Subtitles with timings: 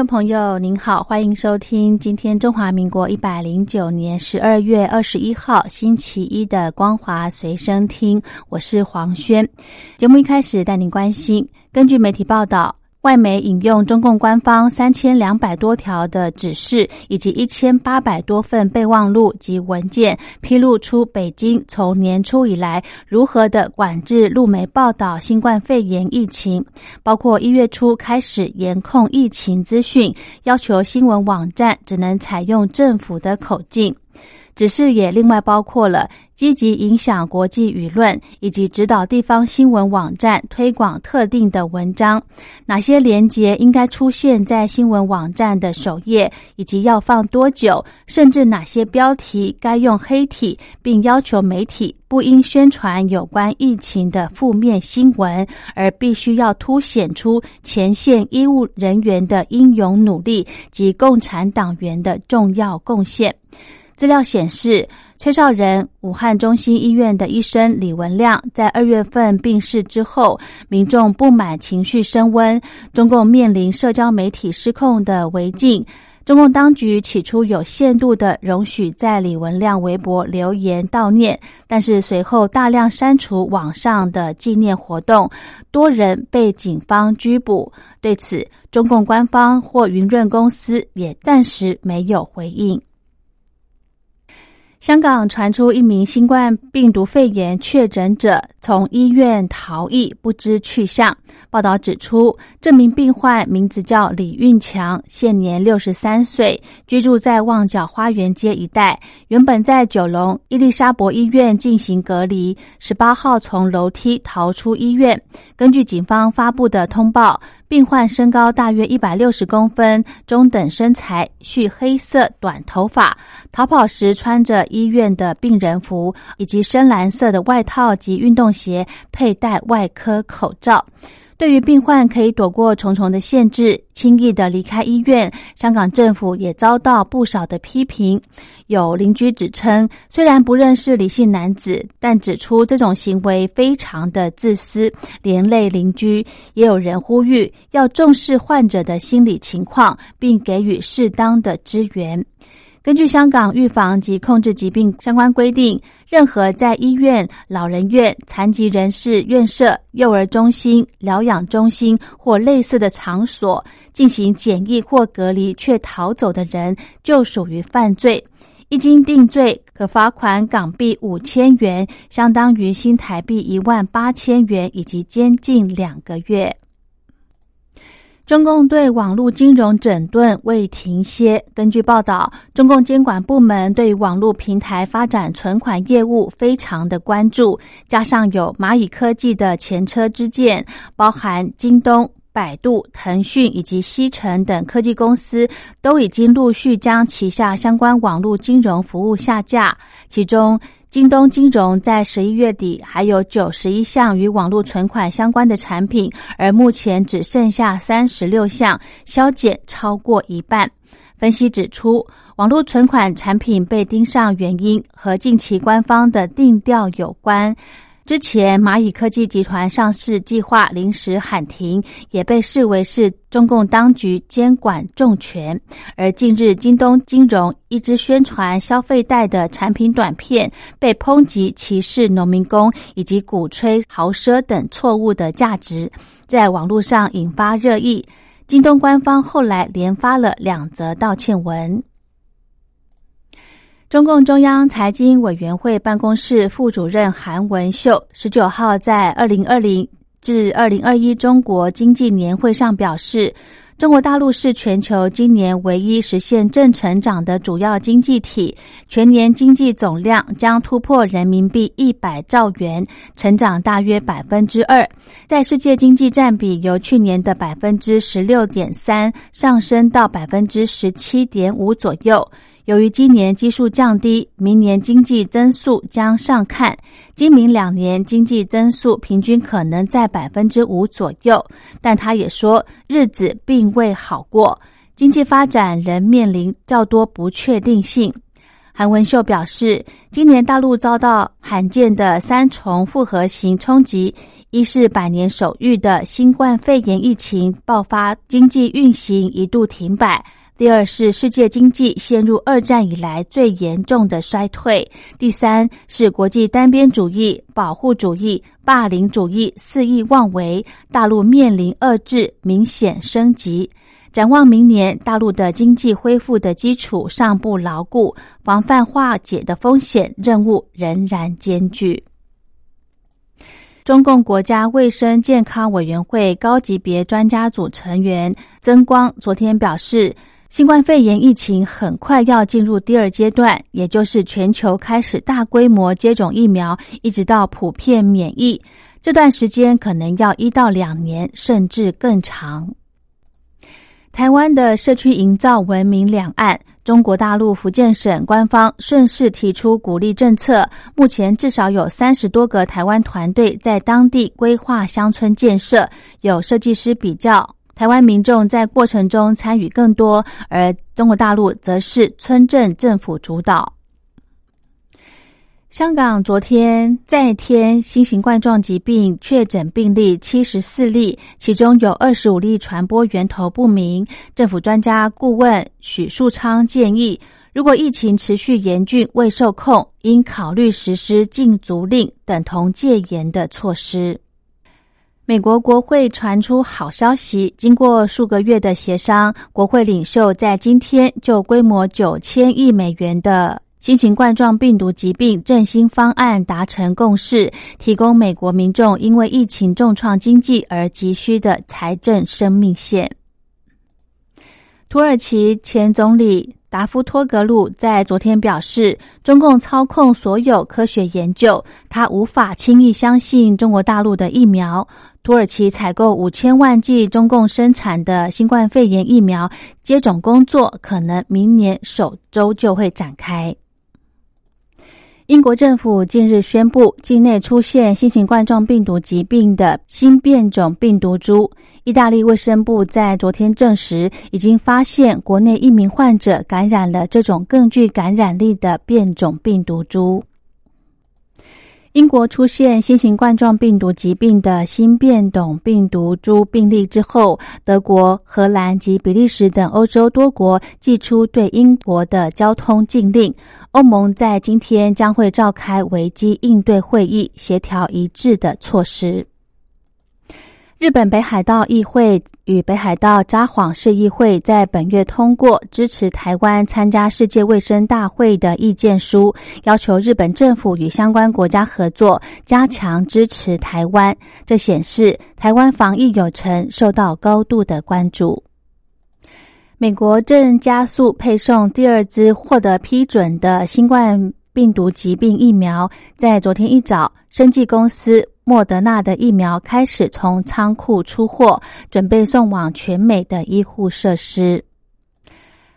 [0.00, 8.18] 众朋友您好，欢迎收听今天中华民国一百零九年十二月二十一号星期一的光华随身听，
[8.48, 9.46] 我是黄轩。
[9.98, 12.74] 节目一开始带您关心，根据媒体报道。
[13.02, 26.62] 外媒引用中共官方三千两百多条的指示，以及一千八百多份备忘录及文件，披露出北京从年初以来如何的管制路媒报道新冠肺炎疫情，
[27.02, 33.96] 包括一月初开始严控疫情资讯，要求新闻网站只能采用政府的口径。
[34.54, 42.22] 只是也另外包括了积极影响国际舆论，以及指导地方新闻网站推广特定的文章，
[42.64, 63.34] 哪些连接应该出现在新闻网站的首页，以及要放多久，甚至哪些标题该用黑体，并要求媒体不应宣传有关疫情的负面新闻，而必须要凸显出前线医务人员的英勇努力及共产党员的重要贡献。
[64.00, 72.58] 资料显示，崔少仁武汉中心医院的医生李文亮在二月份病逝之后，民众不满情绪升温，
[72.94, 75.84] 中共面临社交媒体失控的违禁。
[76.24, 85.28] 中共当局起初有限度的容许在李文亮微博留言悼念，但是随后大量删除网上的纪念活动，
[85.70, 87.70] 多人被警方拘捕。
[88.00, 92.80] 对此，中共官方或云润公司也暂时没有回应。
[94.80, 101.14] 香港传出一名新冠病毒肺炎确诊者从医院逃逸，不知去向。
[101.50, 108.98] 报道指出，这名病患名字叫李运强，现年六十三岁，居住在旺角花园街一带。
[109.28, 115.20] 原本在九龙伊丽莎白医院进行隔离，十八号从楼梯逃出医院。
[115.56, 117.38] 根据警方发布的通报。
[117.70, 123.16] 病患身高大约一百六十公分，中等身材，蓄黑色短头发。
[123.52, 130.84] 逃跑时穿着医院的病人服以及深蓝色的外套及运动鞋，佩戴外科口罩。
[131.40, 138.20] 对于病患可以躲过重重的限制，轻易的离开医院，香港政府也遭到不少的批评。
[138.66, 144.92] 有邻居指称，虽然不认识李姓男子，但指出这种行为非常的自私，
[145.22, 146.22] 连累邻居。
[146.52, 152.22] 也有人呼吁要重视患者的心理情况，并给予适当的支援。
[152.82, 168.24] 根据香港预防及控制疾病相关规定，任何在医院、老人院、残疾人士院舍、幼儿中心、疗养中心或类似的场所进行检疫或隔离却逃走的人，就属于犯罪。
[168.70, 176.56] 一经定罪，可罚款港币五千元，相当于新台币一万八千元，以及监禁两个月。
[178.30, 181.44] 中共对网络金融整顿未停歇。
[181.52, 187.58] 根据报道，中共监管部门对网络平台发展存款业务非常的关注，
[187.88, 190.64] 加上有蚂蚁科技的前车之鉴，
[190.94, 195.48] 包含京东、百度、腾讯以及西城等科技公司，
[195.82, 199.76] 都已经陆续将旗下相关网络金融服务下架，
[200.08, 200.56] 其中。
[200.90, 210.68] 京东金融在十一月底还有九十一项与网络存款相关的产品，而目前只剩下三十六项，削减超过一半。
[211.16, 217.54] 分析指出，网络存款产品被盯上原因和近期官方的定调有关。
[218.10, 225.60] 之前蚂蚁科技集团上市计划临时喊停，也被视为是中共当局监管重拳。
[225.94, 235.88] 而近日京东金融一支宣传消费贷的产品短片，被抨击歧视农民工以及鼓吹豪奢等错误的价值，
[236.26, 238.04] 在网络上引发热议。
[238.48, 241.80] 京东官方后来连发了两则道歉文。
[243.90, 249.86] 中共中央财经委员会办公室副主任韩文秀十九号在二零二零
[250.20, 253.34] 至二零二一中国经济年会上表示，
[253.78, 258.56] 中国大陆是全球今年唯一实现正成长的主要经济体，
[258.86, 264.88] 全年经济总量将突破人民币一百兆元，成长大约百分之二，
[265.26, 272.24] 在世界经济占比由去年的百分之十六点三上升到百分之十七点五左右。
[272.70, 276.78] 由于今年基数降低，明年经济增速将上看，
[277.16, 281.44] 今明两年经济增速平均可能在百分之五左右。
[281.80, 284.56] 但他也说，日子并未好过，
[284.94, 288.14] 经济发展仍面临较多不确定性。
[288.72, 294.14] 韩文秀表示，今年大陆遭到罕见的三重复合型冲击：
[294.50, 300.24] 一是百年首遇的新冠肺炎疫情爆发，经济运行一度停摆。
[300.60, 304.86] 第二是世界经济陷入二战以来最严重的衰退，
[305.18, 310.62] 第三是国际单边主义、保护主义、霸凌主义肆意妄为，
[310.92, 313.70] 大陆面临遏制明显升级。
[314.12, 318.14] 展望明年，大陆的经济恢复的基础尚不牢固，
[318.44, 322.04] 防范化解的风险任务仍然艰巨。
[323.82, 330.14] 中共国家卫生健康委员会高级别专家组成员曾光昨天表示。
[330.50, 338.60] 新冠肺炎疫情很快要进入第二阶段，也就是全球开始大规模接种疫苗，一直到普遍免疫。
[339.00, 342.68] 这段时间可能要一到两年，甚至更长。
[344.10, 355.88] 台湾的社区营造闻名两岸，中国大陆福建省官方顺势提出鼓励政策，目前至少有三十多个台湾团队在当地规划乡村建设，
[356.22, 357.48] 有设计师比较。
[357.80, 363.72] 台湾民众在过程中参与更多，而中国大陆则是村镇政府主导。
[365.70, 374.06] 香港昨天再添新型冠状疾病确诊病例七十四例，其中有二十五例传播源头不明。
[374.34, 377.18] 政府专家顾问许树昌建议，
[377.54, 384.20] 如果疫情持续严峻未受控，应考虑实施禁足令等同戒严的措施。
[385.30, 397.48] 美国国会传出好消息，经过数个月的协商，国会领袖在今天就规模九千亿美元的新型冠状病毒疾病振兴方案达成共识，
[397.78, 403.08] 提供美国民众因为疫情重创经济而急需的财政生命线。
[404.88, 406.56] 土耳其前总理。
[406.70, 414.86] 达夫托格鲁在昨天表示，中共操控所有科学研究，他无法轻易相信中国大陆的疫苗。
[415.24, 419.50] 土耳其采购五千万剂中共生产的新冠肺炎疫苗，
[419.82, 423.54] 接种工作可能明年首周就会展开。
[425.30, 431.48] 英国政府近日宣布，境内出现新型冠状病毒疾病的新变种病毒株。
[431.84, 440.20] 意大利卫生部在昨天证实，已经发现国内一名患者感染了这种更具感染力的变种病毒株。
[441.94, 453.34] 英国出现新型冠状病毒疾病的新变种病毒株病例之后，德国、荷兰及比利时等欧洲多国寄出对英国的交通禁令。
[453.72, 459.26] 欧盟在今天将会召开危机应对会议，协调一致的措施。
[460.80, 469.30] 日本北海道议会与北海道札幌市议会在本月通过支持台湾参加世界卫生大会的意见书，
[469.64, 474.16] 要求日本政府与相关国家合作，加强支持台湾。
[474.46, 478.42] 这显示台湾防疫有成，受到高度的关注。
[479.76, 488.26] 美国正加速配送第二支获得批准的新冠病毒疾病疫苗，在昨天一早，生技公司。
[488.50, 494.64] 莫德纳的疫苗开始从仓库出货，准备送往全美的医护设施。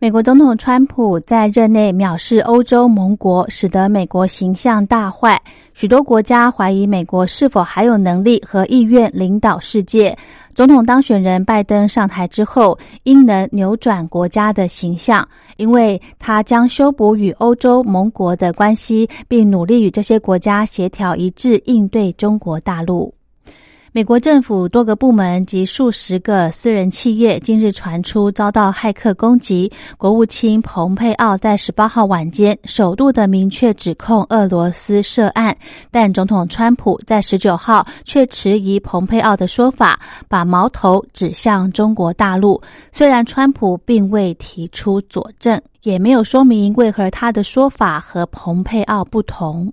[0.00, 5.40] 美国总统川普在任内藐视欧洲盟国，使得美国形象大坏。
[5.74, 10.18] 许多国家怀疑美国是否还有能力和意愿领导世界。
[10.56, 23.12] 总统当选人拜登上台之后，应能扭转国家的形象，因为他将修补与欧洲盟国的关系，并努力与这些国家协调一致应对中国大陆。
[23.96, 29.72] 美国政府多个部门及数十个私人企业近日传出遭到骇客攻击。
[29.96, 35.56] 国务卿蓬佩奥在十八号晚间首度的明确指控俄罗斯涉案，
[35.90, 39.98] 但总统川普在十九号却迟疑蓬佩奥的说法，
[40.28, 42.60] 把矛头指向中国大陆。
[42.92, 49.72] 虽然川普并未提出佐证，也没有说明为何他的说法和蓬佩奥不同。